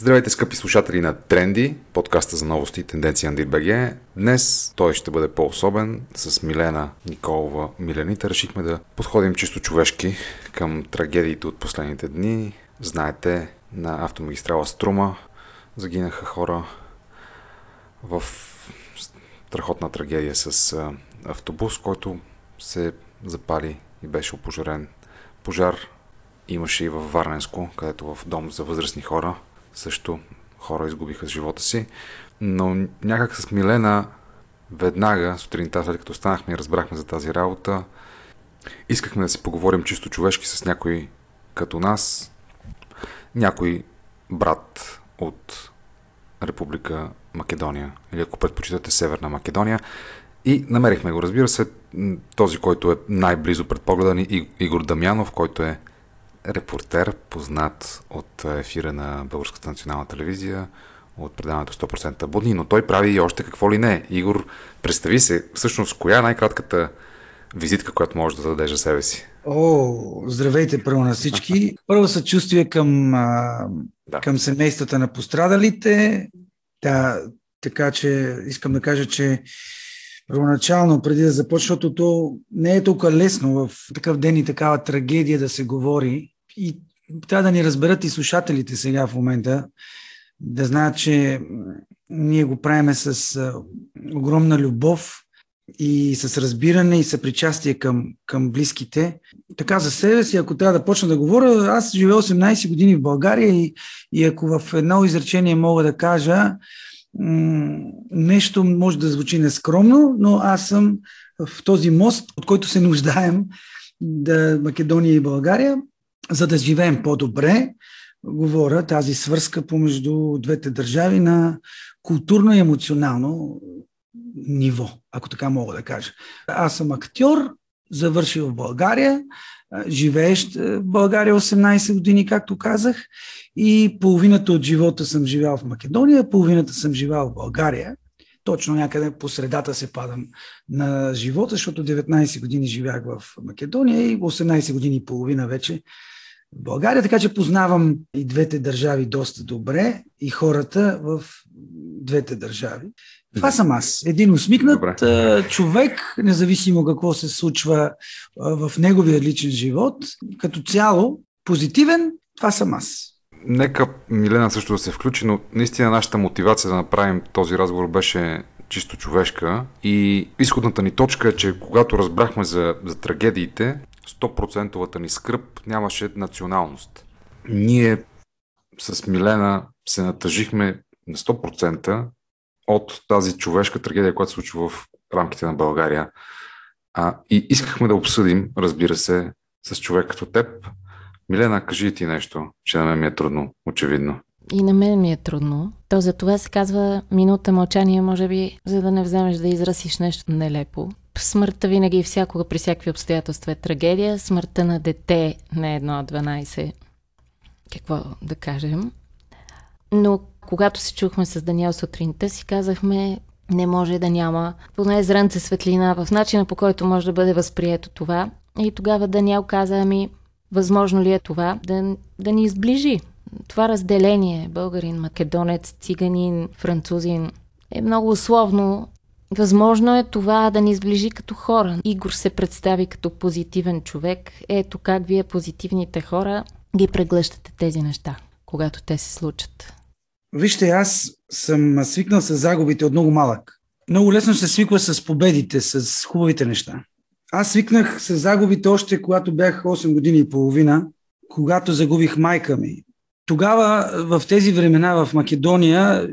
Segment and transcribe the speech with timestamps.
[0.00, 3.96] Здравейте, скъпи слушатели на Тренди, подкаста за новости и тенденции на DBG.
[4.16, 6.06] Днес той ще бъде по-особен.
[6.14, 10.16] С Милена Николова Милените решихме да подходим чисто човешки
[10.52, 12.52] към трагедиите от последните дни.
[12.80, 15.16] Знаете, на автомагистрала Струма
[15.76, 16.64] загинаха хора
[18.02, 18.22] в
[19.46, 20.76] страхотна трагедия с
[21.24, 22.18] автобус, който
[22.58, 22.92] се
[23.24, 24.88] запали и беше опожарен.
[25.42, 25.76] Пожар
[26.48, 29.36] имаше и във Варненско, където в дом за възрастни хора
[29.80, 30.18] също
[30.58, 31.86] хора изгубиха живота си.
[32.40, 34.06] Но някак с Милена
[34.72, 37.84] веднага, сутринта, след като станахме и разбрахме за тази работа,
[38.88, 41.08] искахме да си поговорим чисто човешки с някой
[41.54, 42.32] като нас,
[43.34, 43.84] някой
[44.30, 45.70] брат от
[46.42, 49.80] Република Македония, или ако предпочитате Северна Македония.
[50.44, 51.66] И намерихме го, разбира се,
[52.36, 55.78] този, който е най-близо пред погледа ни, Игор Дамянов, който е
[56.48, 60.68] репортер, познат от ефира на Българската национална телевизия,
[61.18, 64.04] от предаването 100% будни, но той прави и още какво ли не.
[64.10, 64.46] Игор,
[64.82, 66.88] представи се, всъщност, коя е най-кратката
[67.56, 69.26] визитка, която може да дадеш за себе си?
[69.46, 71.76] О, здравейте първо на всички.
[71.86, 73.10] Първо съчувствие към,
[74.08, 74.20] да.
[74.22, 76.26] към семействата на пострадалите.
[76.82, 77.20] Да,
[77.60, 79.42] така че искам да кажа, че
[80.30, 84.84] първоначално, преди да започна, защото то не е толкова лесно в такъв ден и такава
[84.84, 86.32] трагедия да се говори.
[86.56, 86.76] И
[87.28, 89.66] трябва да ни разберат и слушателите сега в момента,
[90.40, 91.40] да знаят, че
[92.10, 93.52] ние го правиме с
[94.14, 95.20] огромна любов
[95.78, 99.18] и с разбиране и съпричастие към, към близките.
[99.56, 103.02] Така за себе си, ако трябва да почна да говоря, аз живея 18 години в
[103.02, 103.74] България и,
[104.12, 106.56] и ако в едно изречение мога да кажа,
[108.10, 110.98] нещо може да звучи нескромно, но аз съм
[111.46, 113.44] в този мост, от който се нуждаем
[114.00, 115.76] да Македония и България,
[116.30, 117.74] за да живеем по-добре.
[118.24, 121.58] Говоря тази свързка помежду двете държави на
[122.02, 123.60] културно и емоционално
[124.34, 126.12] ниво, ако така мога да кажа.
[126.48, 127.50] Аз съм актьор,
[127.90, 129.22] завършил в България,
[129.88, 133.06] живеещ в България 18 години, както казах,
[133.56, 137.96] и половината от живота съм живял в Македония, половината съм живял в България.
[138.44, 140.26] Точно някъде по средата се падам
[140.68, 145.82] на живота, защото 19 години живях в Македония и 18 години и половина вече
[146.56, 151.24] в България, така че познавам и двете държави доста добре и хората в
[152.10, 152.86] двете държави.
[153.34, 154.02] Това съм аз.
[154.06, 155.48] Един усмикнат Добре.
[155.48, 157.90] човек, независимо какво се случва
[158.36, 159.96] в неговия личен живот.
[160.38, 163.06] Като цяло, позитивен, това съм аз.
[163.44, 168.42] Нека Милена също да се включи, но наистина нашата мотивация да направим този разговор беше
[168.68, 175.08] чисто човешка и изходната ни точка е, че когато разбрахме за, за трагедиите, 100 ни
[175.08, 177.06] скръп нямаше националност.
[177.48, 178.02] Ние
[178.78, 182.06] с Милена се натъжихме на 100%
[182.68, 186.10] от тази човешка трагедия, която се случва в рамките на България.
[186.94, 189.32] А, и искахме да обсъдим, разбира се,
[189.66, 190.66] с човек като теб.
[191.28, 194.20] Милена, кажи ти нещо, че на мен ми е трудно, очевидно.
[194.52, 195.72] И на мен ми е трудно.
[195.88, 199.98] То за това се казва минута мълчание, може би, за да не вземеш да израсиш
[199.98, 200.88] нещо нелепо.
[201.18, 204.18] Смъртта винаги и всякога при всякакви обстоятелства е трагедия.
[204.18, 206.72] Смъртта на дете не е едно от 12.
[207.72, 208.92] Какво да кажем?
[209.92, 213.20] Но когато се чухме с Даниел сутринта, си казахме,
[213.50, 217.90] не може да няма поне зрънце светлина в начина по който може да бъде възприето
[217.90, 218.30] това.
[218.58, 220.10] И тогава Даниел каза, ами,
[220.52, 223.00] възможно ли е това да, да ни изближи?
[223.48, 227.30] Това разделение, българин, македонец, циганин, французин,
[227.70, 228.88] е много условно.
[229.38, 231.78] Възможно е това да ни изближи като хора.
[231.84, 234.32] Игор се представи като позитивен човек.
[234.48, 236.44] Ето как вие, позитивните хора,
[236.76, 239.79] ги преглъщате тези неща, когато те се случат.
[240.32, 243.52] Вижте, аз съм свикнал с загубите от много малък.
[243.90, 246.84] Много лесно се свиква с победите, с хубавите неща.
[247.32, 250.86] Аз свикнах с загубите още когато бях 8 години и половина,
[251.28, 252.84] когато загубих майка ми.
[253.26, 256.08] Тогава, в тези времена в Македония,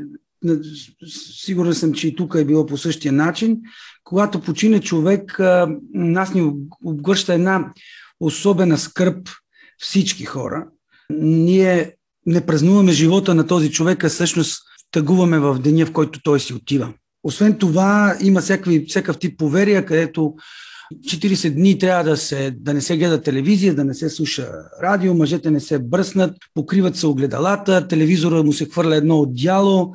[1.44, 3.60] сигурен съм, че и тук е било по същия начин,
[4.04, 5.38] когато почине човек,
[5.94, 6.52] нас ни
[6.84, 7.72] обгръща една
[8.20, 9.28] особена скръп
[9.78, 10.66] всички хора.
[11.10, 11.94] Ние
[12.26, 16.54] не празнуваме живота на този човек, а всъщност тъгуваме в деня, в който той си
[16.54, 16.92] отива.
[17.22, 20.34] Освен това, има всякакви, всякакъв тип поверия, където
[20.94, 24.48] 40 дни трябва да, се, да не се гледа телевизия, да не се слуша
[24.82, 29.92] радио, мъжете не се бръснат, покриват се огледалата, телевизора му се хвърля едно отдяло.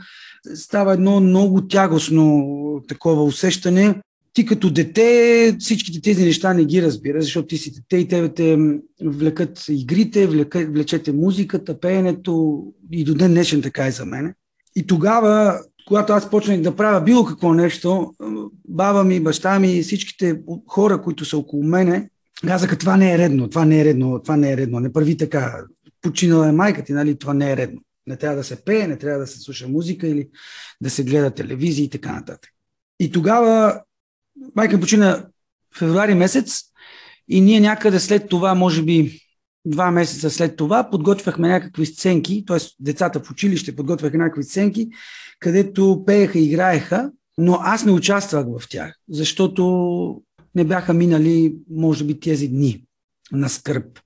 [0.56, 2.46] Става едно много тягостно
[2.88, 4.02] такова усещане.
[4.34, 8.30] Ти като дете всичките тези неща не ги разбираш, защото ти си дете и тебе
[8.30, 8.58] те
[9.02, 14.34] влекат игрите, влекат, влечете музиката, пеенето и до ден днешен така е за мен.
[14.76, 18.14] И тогава, когато аз почнах да правя било какво нещо,
[18.68, 22.10] баба ми, баща ми, всичките хора, които са около мене,
[22.48, 25.18] казаха, това не е редно, това не е редно, това не е редно, не прави
[25.18, 25.64] така.
[26.02, 27.82] Починала е майка ти, нали, това не е редно.
[28.08, 30.30] Не трябва да се пее, не трябва да се слуша музика или
[30.82, 32.50] да се гледа телевизия и така нататък.
[33.00, 33.82] И тогава
[34.56, 35.26] майка почина
[35.78, 36.62] февруари месец
[37.28, 39.20] и ние някъде след това, може би
[39.66, 42.58] два месеца след това, подготвяхме някакви сценки, т.е.
[42.80, 44.90] децата в училище подготвяха някакви сценки,
[45.40, 50.22] където пееха и играеха, но аз не участвах в тях, защото
[50.56, 52.84] не бяха минали, може би, тези дни
[53.32, 54.00] на скърб.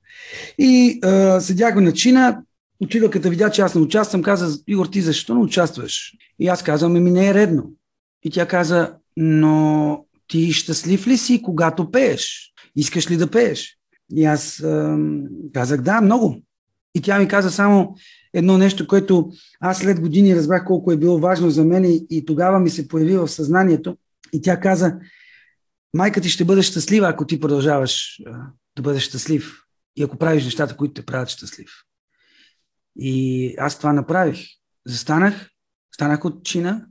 [0.57, 2.41] И а, седях на чина,
[2.79, 6.13] учителката видя, че аз не участвам, каза, Игор, ти защо не участваш?
[6.39, 7.71] И аз казвам, ми не е редно.
[8.23, 12.53] И тя каза, но ти щастлив ли си, когато пееш?
[12.75, 13.77] Искаш ли да пееш?
[14.15, 14.97] И аз а,
[15.53, 16.43] казах, да, много.
[16.95, 17.95] И тя ми каза само
[18.33, 22.25] едно нещо, което аз след години разбрах колко е било важно за мен и, и
[22.25, 23.97] тогава ми се появи в съзнанието.
[24.33, 24.99] И тя каза,
[25.93, 28.31] майка ти ще бъде щастлива, ако ти продължаваш а,
[28.75, 29.53] да бъдеш щастлив
[29.95, 31.69] и ако правиш нещата, които те правят щастлив.
[32.99, 34.39] И аз това направих.
[34.85, 35.49] Застанах,
[35.95, 36.85] станах от чина,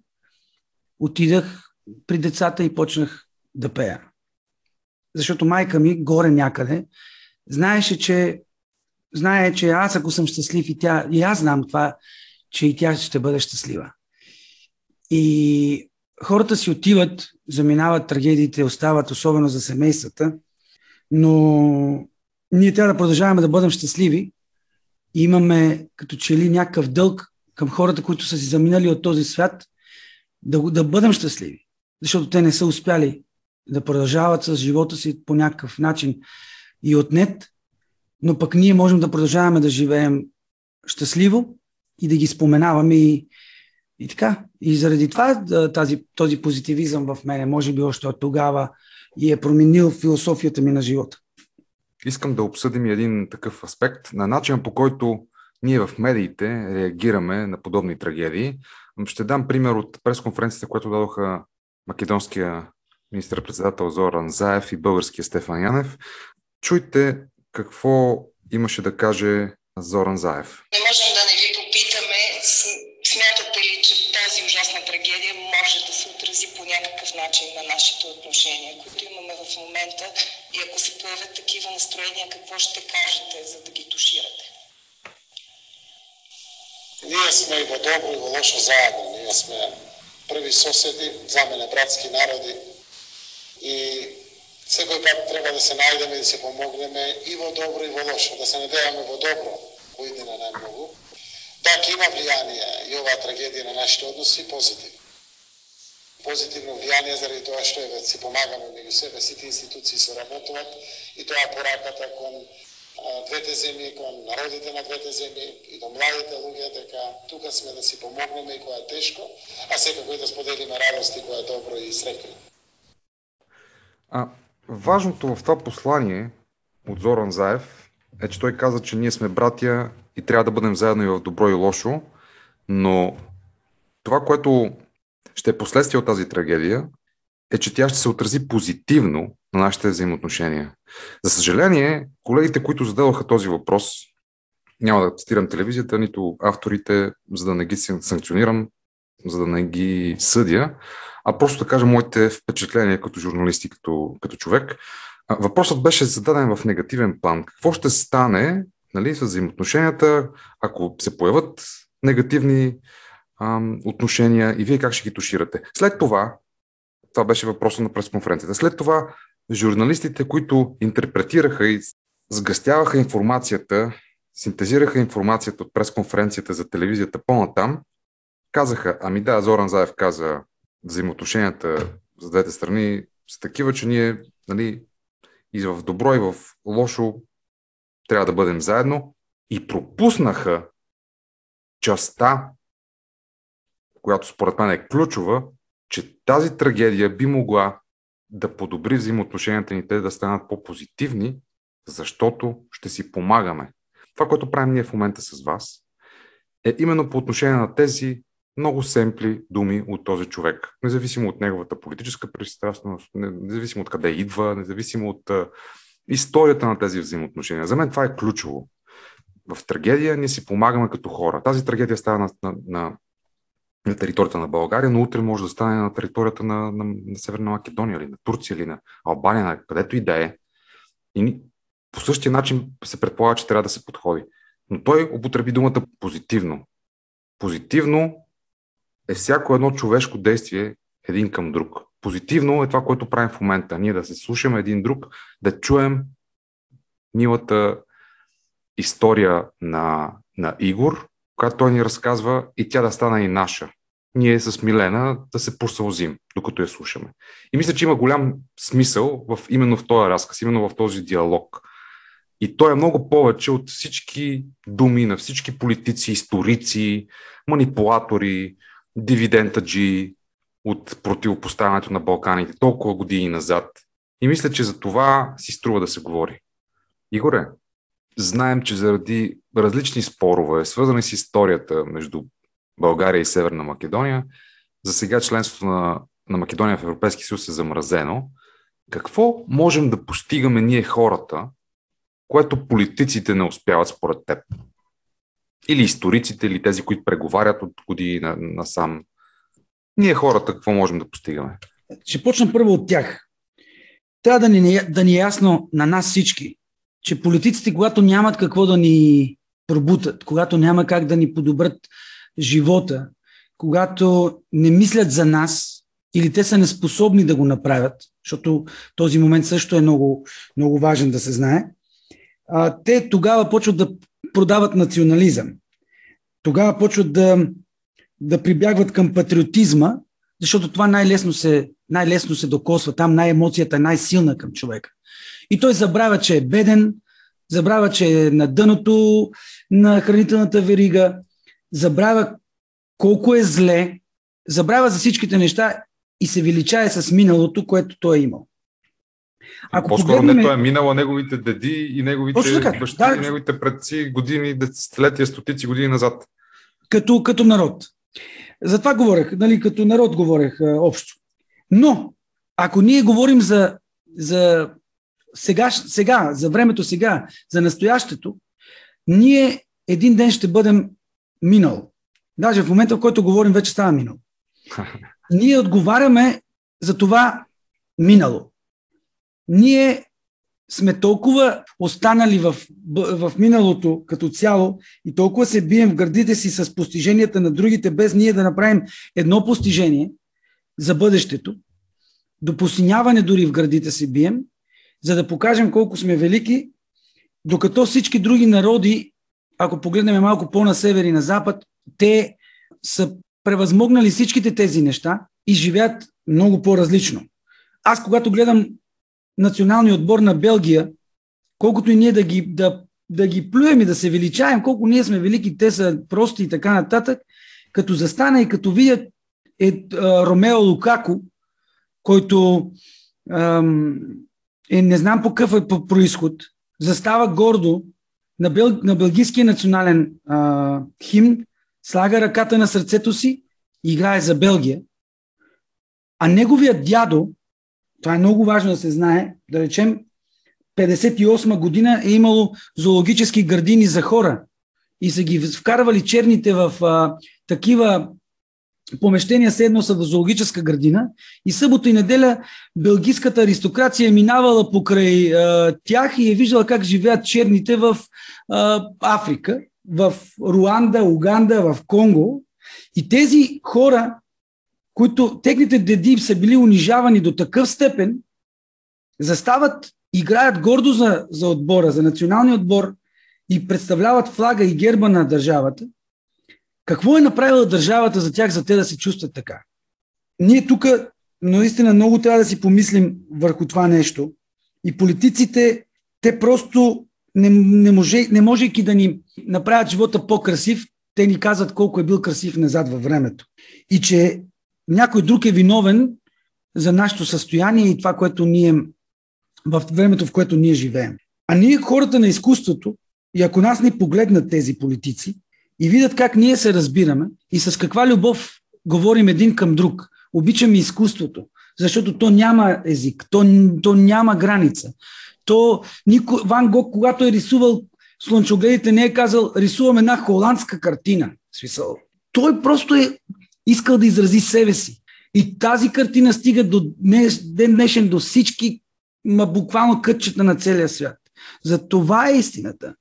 [0.99, 1.63] отидах
[2.07, 3.26] при децата и почнах
[3.57, 4.03] да пея.
[5.15, 6.85] Защото майка ми, горе някъде,
[7.49, 8.43] знаеше, че
[9.15, 11.97] знае, че аз ако съм щастлив и тя, и аз знам това,
[12.51, 13.93] че и тя ще бъде щастлива.
[15.11, 15.91] И
[16.25, 20.33] хората си отиват, заминават трагедиите, остават особено за семействата,
[21.11, 22.09] но
[22.53, 24.33] ние трябва да продължаваме да бъдем щастливи
[25.15, 29.25] и имаме като че ли някакъв дълг към хората, които са си заминали от този
[29.25, 29.65] свят,
[30.43, 31.67] да, да бъдем щастливи,
[32.03, 33.23] защото те не са успяли
[33.69, 36.21] да продължават с живота си по някакъв начин
[36.83, 37.49] и отнет,
[38.23, 40.25] но пък ние можем да продължаваме да живеем
[40.87, 41.59] щастливо
[41.99, 43.29] и да ги споменаваме и,
[43.99, 44.45] и така.
[44.61, 48.71] И заради това тази, този позитивизъм в мене, може би още от тогава,
[49.19, 51.19] и е променил философията ми на живота.
[52.05, 55.19] Искам да обсъдим един такъв аспект на начин по който
[55.63, 58.59] ние в медиите реагираме на подобни трагедии.
[59.07, 61.45] Ще дам пример от пресконференцията, която дадоха
[61.87, 62.69] македонския
[63.13, 65.87] министър-председател Зоран Заев и българския Стефан Янев.
[66.63, 67.17] Чуйте
[67.53, 68.19] какво
[68.53, 69.49] имаше да каже
[69.79, 70.63] Зоран Заев.
[70.73, 72.21] Не можем да не ви попитаме,
[73.13, 78.07] смятате ли, че тази ужасна трагедия може да се отрази по някакъв начин на нашите
[78.07, 80.05] отношения, които имаме в момента
[80.53, 84.45] и ако се появят такива настроения, какво ще кажете, за да ги туширате?
[87.03, 89.19] Ние сме и во добро и во лошо заедно.
[89.19, 89.73] Ние сме
[90.29, 92.55] први соседи, за мене братски народи,
[93.67, 93.77] И
[94.67, 98.05] секој пат треба да се најдеме и да се помогнеме и во добро и во
[98.13, 99.55] лошо, да се надеваме во добро,
[99.97, 100.87] кој иднина најмногу.
[101.67, 105.03] Така има влијание и оваа трагедија на нашите односи позитивно.
[106.23, 110.79] Позитивно влијание заради тоа што е си помагаме меѓу себе, сите институции се работуват
[111.17, 112.41] и тоа пораката кон
[113.29, 117.83] двете земји, кон народите на двете земји и до младите луѓе, дека тука сме да
[117.83, 119.31] си помогнеме и која е тешко,
[119.71, 122.46] а секако и да споделиме радости која е добро и среќно.
[124.11, 124.29] А,
[124.69, 126.31] важното в това послание
[126.89, 127.91] от Зоран Заев
[128.23, 131.21] е, че той каза, че ние сме братя и трябва да бъдем заедно и в
[131.21, 132.03] добро и лошо,
[132.69, 133.17] но
[134.03, 134.73] това, което
[135.35, 136.89] ще е последствие от тази трагедия,
[137.53, 140.75] е, че тя ще се отрази позитивно на нашите взаимоотношения.
[141.25, 143.93] За съжаление, колегите, които зададоха този въпрос,
[144.81, 148.69] няма да цитирам телевизията, нито авторите, за да не ги санкционирам,
[149.27, 150.75] за да не ги съдя,
[151.29, 154.77] а просто да кажа моите впечатления като журналист и като, като човек.
[155.41, 157.45] Въпросът беше зададен в негативен план.
[157.45, 158.65] Какво ще стане
[158.95, 160.29] нали, с взаимоотношенията,
[160.61, 161.65] ако се появят
[162.03, 162.77] негативни
[163.41, 165.63] ам, отношения и вие как ще ги туширате?
[165.77, 166.37] След това,
[167.15, 169.15] това беше въпросът на пресконференцията, след това
[169.53, 171.81] журналистите, които интерпретираха и
[172.31, 173.93] сгъстяваха информацията,
[174.35, 177.81] синтезираха информацията от пресконференцията за телевизията по-натам,
[178.53, 180.41] казаха, ами да, Зоран Заев каза
[180.87, 184.85] взаимоотношенията за двете страни са такива, че ние нали,
[185.53, 187.15] и в добро и в лошо
[188.09, 189.17] трябва да бъдем заедно
[189.51, 190.69] и пропуснаха
[191.81, 192.51] частта,
[194.03, 195.43] която според мен е ключова,
[195.89, 197.81] че тази трагедия би могла
[198.31, 201.39] да подобри взаимоотношенията ни, те да станат по-позитивни,
[201.89, 203.73] защото ще си помагаме.
[204.15, 205.83] Това, което правим ние в момента с вас,
[206.65, 208.23] е именно по отношение на тези
[208.57, 214.55] много семпли думи от този човек, независимо от неговата политическа пристрастност, независимо от къде идва,
[214.57, 215.31] независимо от
[216.09, 217.67] историята на тези взаимоотношения.
[217.67, 218.69] За мен това е ключово.
[219.55, 221.43] В трагедия ние си помагаме като хора.
[221.43, 222.97] Тази трагедия става на, на, на,
[223.87, 227.51] на територията на България, но утре може да стане на територията на, на, на Северна
[227.51, 230.37] Македония или на Турция или на Албания, на където и да е.
[231.15, 231.41] И
[231.93, 234.25] по същия начин се предполага, че трябва да се подходи.
[234.71, 236.67] Но той употреби думата позитивно.
[237.39, 238.26] Позитивно
[239.09, 240.75] е всяко едно човешко действие
[241.09, 241.79] един към друг.
[242.01, 243.79] Позитивно е това, което правим в момента.
[243.79, 245.07] Ние да се слушаме един друг,
[245.43, 246.03] да чуем
[247.15, 247.79] милата
[248.79, 253.71] история на, на Игор, която той ни разказва и тя да стане и наша.
[254.15, 257.07] Ние с Милена да се посълзим, докато я слушаме.
[257.53, 261.61] И мисля, че има голям смисъл в, именно в този разказ, именно в този диалог.
[262.41, 267.07] И той е много повече от всички думи на всички политици, историци,
[267.49, 268.57] манипулатори,
[268.97, 270.15] дивидентаджи
[270.65, 273.71] от противопоставянето на Балканите толкова години назад.
[274.21, 276.41] И мисля, че за това си струва да се говори.
[277.13, 277.47] Игоре,
[278.19, 282.23] знаем, че заради различни спорове, свързани с историята между
[282.81, 284.25] България и Северна Македония,
[284.85, 288.29] за сега членството на, на Македония в Европейски съюз е замразено.
[288.91, 291.49] Какво можем да постигаме ние хората,
[292.29, 294.39] което политиците не успяват според теб?
[295.69, 299.03] Или историците, или тези, които преговарят от години насам.
[299.97, 301.59] Ние хората какво можем да постигаме?
[302.05, 303.27] Ще почна първо от тях.
[304.23, 306.57] Трябва да ни, да ни е ясно на нас всички,
[307.03, 311.79] че политиците, когато нямат какво да ни пробутат, когато няма как да ни подобрят
[312.39, 313.09] живота,
[313.59, 315.83] когато не мислят за нас
[316.15, 317.95] или те са неспособни да го направят,
[318.25, 318.65] защото
[318.97, 321.65] този момент също е много, много важен да се знае,
[322.49, 323.89] а, те тогава почват да
[324.33, 325.53] продават национализъм.
[326.43, 327.49] Тогава почват да,
[328.21, 329.97] да прибягват към патриотизма,
[330.41, 332.93] защото това най-лесно се, най-лесно се докосва.
[332.93, 334.91] Там най-емоцията е най-силна към човека.
[335.51, 336.95] И той забравя, че е беден,
[337.51, 339.31] забравя, че е на дъното
[339.71, 341.17] на хранителната верига,
[341.73, 342.37] забравя
[342.99, 343.99] колко е зле,
[344.49, 345.83] забравя за всичките неща
[346.21, 348.47] и се величае с миналото, което той е имал.
[349.73, 350.37] Ако По-скоро погледнем...
[350.37, 352.41] не той е минала неговите деди и неговите
[352.81, 353.15] бащи, да.
[353.17, 356.25] и неговите предци години, десетилетия, стотици години назад.
[356.89, 357.85] Като, като народ.
[358.63, 361.15] За това говорех, нали, като народ говорех а, общо.
[361.71, 362.15] Но,
[362.57, 363.79] ако ние говорим за,
[364.17, 364.71] за
[365.35, 368.37] сега, сега, за времето сега, за настоящето,
[369.07, 370.91] ние един ден ще бъдем
[371.43, 371.91] минал.
[372.39, 374.17] Даже в момента, в който говорим, вече става минал.
[375.31, 376.43] Ние отговаряме
[376.83, 377.45] за това
[377.99, 378.51] минало
[379.49, 380.05] ние
[380.71, 382.57] сме толкова останали в,
[382.95, 387.91] в миналото като цяло и толкова се бием в гърдите си с постиженията на другите,
[387.91, 388.83] без ние да направим
[389.17, 390.11] едно постижение
[390.79, 391.55] за бъдещето,
[392.43, 394.41] до посиняване дори в гърдите се бием,
[395.03, 396.71] за да покажем колко сме велики,
[397.45, 399.13] докато всички други народи,
[399.59, 401.65] ако погледнем малко по-на север и на запад,
[401.99, 402.37] те
[402.85, 407.23] са превъзмогнали всичките тези неща и живеят много по-различно.
[407.85, 408.69] Аз, когато гледам
[409.39, 410.91] националния отбор на Белгия,
[411.59, 415.05] колкото и ние да ги, да, да ги плюем и да се величаем, колко ние
[415.05, 417.21] сме велики, те са прости и така нататък,
[417.73, 419.09] като застана и като видят
[419.59, 421.21] е, а, Ромео Лукако,
[422.03, 422.71] който
[423.31, 423.99] ам,
[424.71, 426.33] е, не знам по какъв е по происход,
[426.81, 427.83] застава гордо
[428.39, 431.39] на, бел, на белгийския национален а, химн,
[431.83, 433.43] слага ръката на сърцето си
[433.85, 434.81] играе за Белгия.
[436.19, 437.31] А неговият дядо,
[438.03, 439.35] това е много важно да се знае.
[439.51, 439.99] Да речем,
[440.79, 444.43] 58 година е имало зоологически градини за хора
[445.01, 448.09] и са ги вкарвали черните в а, такива
[449.01, 451.09] помещения, седно са в зоологическа градина
[451.47, 452.39] и събота и неделя
[452.77, 457.97] белгийската аристокрация е минавала покрай а, тях и е виждала как живеят черните в
[458.53, 462.45] а, Африка, в Руанда, Уганда, в Конго.
[462.97, 464.15] И тези хора
[464.97, 468.19] които техните деди са били унижавани до такъв степен,
[469.21, 472.95] застават, играят гордо за, за отбора, за националния отбор
[473.51, 475.87] и представляват флага и герба на държавата,
[476.85, 479.63] какво е направила държавата за тях, за те да се чувстват така?
[480.41, 480.87] Ние тук
[481.43, 484.33] наистина много трябва да си помислим върху това нещо.
[484.85, 485.85] И политиците,
[486.21, 490.85] те просто не, не, може, не можейки да ни направят живота по-красив,
[491.15, 493.47] те ни казват колко е бил красив назад във времето.
[493.91, 494.43] И че
[494.89, 496.11] някой друг е виновен
[496.77, 498.75] за нашето състояние и това, което ние
[499.67, 501.17] в времето, в което ние живеем.
[501.49, 502.95] А ние, хората на изкуството,
[503.35, 505.35] и ако нас ни погледнат тези политици,
[505.81, 508.51] и видят как ние се разбираме и с каква любов
[508.87, 510.09] говорим един към друг.
[510.33, 511.47] Обичаме изкуството,
[511.79, 513.45] защото то няма език, то,
[513.83, 514.93] то няма граница.
[515.45, 517.83] То нико, Ван Гог, когато е рисувал
[518.23, 521.31] слънчогледите, не е казал, рисувам една холандска картина.
[521.61, 521.97] Смисъл.
[522.33, 523.19] Той просто е
[523.67, 525.03] искал да изрази себе си.
[525.35, 528.81] И тази картина стига до днес, ден днешен до всички,
[529.25, 531.17] ма буквално кътчета на целия свят.
[531.65, 532.95] За това е истината.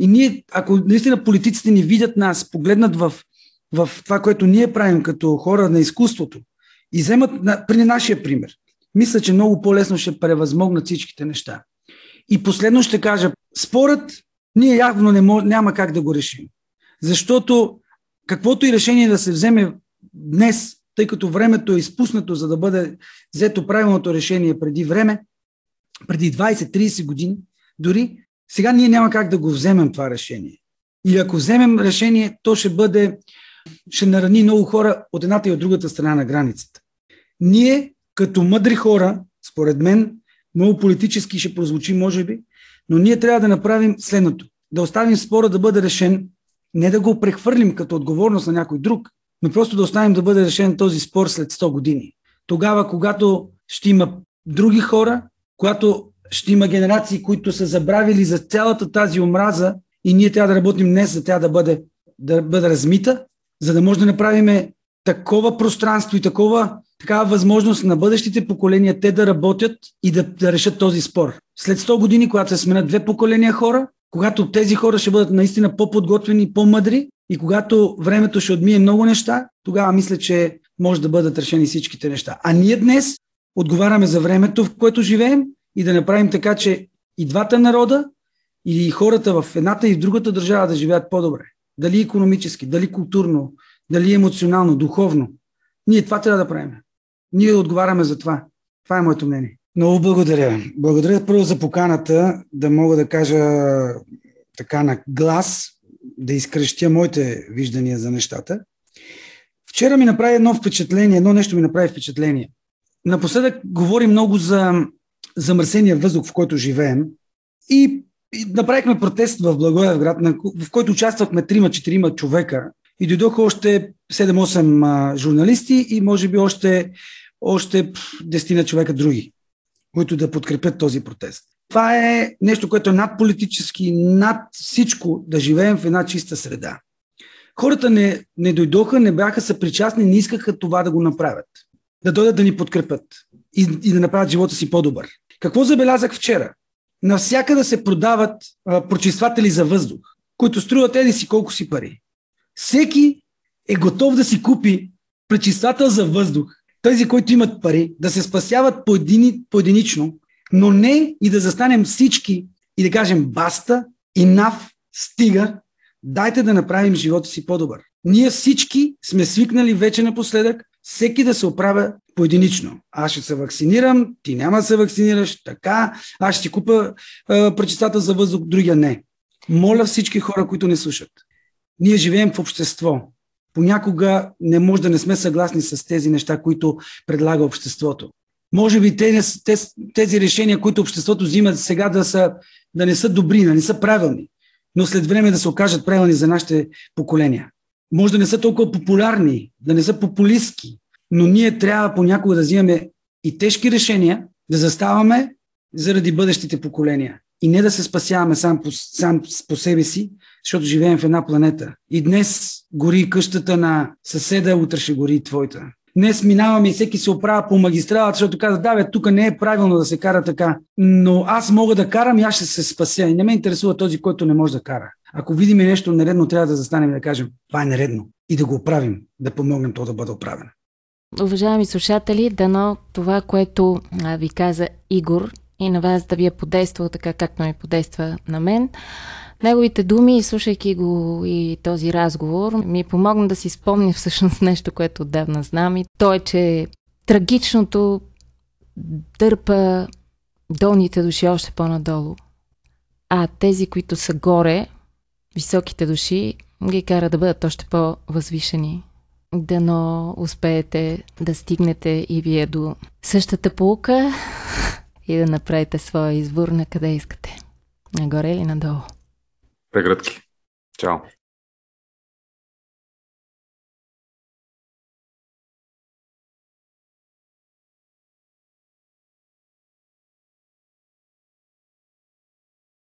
[0.00, 3.12] И ние, ако наистина политиците ни видят нас, погледнат в,
[3.72, 6.40] в това, което ние правим като хора на изкуството
[6.92, 7.30] и вземат
[7.68, 8.52] при нашия пример,
[8.94, 11.62] мисля, че много по-лесно ще превъзмогнат всичките неща.
[12.28, 14.12] И последно ще кажа, според
[14.56, 16.46] ние явно не мож, няма как да го решим.
[17.02, 17.80] Защото
[18.26, 19.72] каквото и решение да се вземе
[20.12, 22.96] днес, тъй като времето е изпуснато, за да бъде
[23.34, 25.20] взето правилното решение преди време,
[26.06, 27.36] преди 20-30 години,
[27.78, 28.18] дори
[28.52, 30.58] сега ние няма как да го вземем това решение.
[31.06, 33.18] Или ако вземем решение, то ще бъде,
[33.90, 36.80] ще нарани много хора от едната и от другата страна на границата.
[37.40, 40.16] Ние, като мъдри хора, според мен,
[40.54, 42.40] много политически ще прозвучи, може би,
[42.88, 44.46] но ние трябва да направим следното.
[44.72, 46.28] Да оставим спора да бъде решен,
[46.74, 49.08] не да го прехвърлим като отговорност на някой друг,
[49.42, 52.12] но просто да оставим да бъде решен този спор след 100 години.
[52.46, 54.12] Тогава, когато ще има
[54.46, 55.22] други хора,
[55.56, 60.60] когато ще има генерации, които са забравили за цялата тази омраза и ние трябва да
[60.60, 61.82] работим днес за тя да бъде,
[62.18, 63.24] да бъде размита,
[63.62, 64.68] за да може да направим
[65.04, 70.52] такова пространство и такова, такава възможност на бъдещите поколения те да работят и да, да
[70.52, 71.34] решат този спор.
[71.58, 75.76] След 100 години, когато се сменят две поколения хора, когато тези хора ще бъдат наистина
[75.76, 81.38] по-подготвени, по-мъдри и когато времето ще отмие много неща, тогава мисля, че може да бъдат
[81.38, 82.38] решени всичките неща.
[82.44, 83.16] А ние днес
[83.56, 85.44] отговаряме за времето, в което живеем
[85.76, 88.04] и да направим така, че и двата народа,
[88.64, 91.44] и хората в едната и в другата държава да живеят по-добре.
[91.78, 93.52] Дали економически, дали културно,
[93.90, 95.28] дали емоционално, духовно.
[95.86, 96.72] Ние това трябва да правим.
[97.32, 98.44] Ние отговаряме за това.
[98.84, 99.56] Това е моето мнение.
[99.76, 100.60] Много благодаря.
[100.76, 103.38] Благодаря първо за поканата да мога да кажа
[104.56, 105.68] така на глас,
[106.20, 108.60] да изкрещя моите виждания за нещата.
[109.70, 112.50] Вчера ми направи едно впечатление, едно нещо ми направи впечатление.
[113.04, 114.72] Напоследък говори много за
[115.36, 117.04] замърсения въздух, в който живеем.
[117.70, 118.04] И,
[118.34, 120.16] и направихме протест в Благоевград,
[120.56, 122.72] в който участвахме 3-4 човека.
[123.00, 126.92] И дойдоха още 7-8 журналисти и може би още,
[127.40, 129.32] още 10 човека други,
[129.94, 131.44] които да подкрепят този протест.
[131.70, 136.80] Това е нещо, което е над политически, над всичко да живеем в една чиста среда.
[137.60, 141.46] Хората не, не дойдоха, не бяха съпричастни, не искаха това да го направят.
[142.04, 143.02] Да дойдат да ни подкрепят
[143.56, 145.08] и, и да направят живота си по-добър.
[145.40, 146.54] Какво забелязах вчера?
[147.02, 150.00] Навсякъде се продават а, прочистватели за въздух,
[150.36, 152.00] които струват еди си колко си пари.
[152.54, 153.22] Всеки
[153.68, 154.90] е готов да си купи
[155.28, 160.18] пречиствател за въздух, тези, които имат пари, да се спасяват поедини, поединично,
[160.52, 163.84] но не и да застанем всички и да кажем баста
[164.16, 165.60] и нав, стига,
[166.02, 167.80] дайте да направим живота си по-добър.
[168.04, 172.80] Ние всички сме свикнали вече напоследък всеки да се оправя поединично.
[172.92, 176.94] Аз ще се вакцинирам, ти няма да се вакцинираш, така, аз ще ти купа
[177.30, 179.02] е, пречистата за въздух, другия не.
[179.48, 181.10] Моля всички хора, които не слушат.
[181.78, 183.12] Ние живеем в общество.
[183.52, 188.10] Понякога не може да не сме съгласни с тези неща, които предлага обществото.
[188.52, 189.40] Може би тези,
[189.94, 192.32] тези решения, които обществото взима сега да, са,
[192.74, 194.28] да не са добри, да не са правилни,
[194.76, 197.50] но след време да се окажат правилни за нашите поколения.
[197.92, 200.78] Може да не са толкова популярни, да не са популистски,
[201.10, 202.90] но ние трябва понякога да взимаме
[203.24, 205.34] и тежки решения, да заставаме
[205.74, 207.20] заради бъдещите поколения.
[207.42, 210.10] И не да се спасяваме сам по, сам по себе си,
[210.44, 211.74] защото живеем в една планета.
[211.90, 215.62] И днес гори къщата на съседа, утре ще гори и твоята.
[215.96, 219.36] Днес минаваме и всеки се оправя по магистралата, защото казва, да, бе, тук не е
[219.36, 220.58] правилно да се кара така.
[220.78, 223.02] Но аз мога да карам и аз ще се спася.
[223.02, 224.92] И не ме интересува този, който не може да кара.
[225.14, 228.08] Ако видим нещо нередно, трябва да застанем и да кажем, това е нередно.
[228.28, 230.50] И да го оправим, да помогнем то да бъде оправено.
[231.22, 233.80] Уважаеми слушатели, дано това, което
[234.18, 238.40] ви каза Игор и на вас да ви е подействало така, както ми подейства на
[238.40, 238.68] мен.
[239.42, 245.02] Неговите думи, слушайки го и този разговор, ми помогна да си спомня всъщност нещо, което
[245.02, 246.66] отдавна знам и то е, че
[247.06, 248.00] трагичното
[249.18, 249.88] дърпа
[250.50, 252.16] долните души още по-надолу.
[253.08, 254.66] А тези, които са горе,
[255.34, 256.34] високите души,
[256.70, 258.82] ги кара да бъдат още по-възвишени.
[259.34, 264.12] Дано успеете да стигнете и вие до същата полука
[265.08, 267.38] и да направите своя избор на къде искате.
[267.98, 268.80] Нагоре или надолу.
[269.71, 270.21] Прегръдки.
[270.77, 271.01] Чао.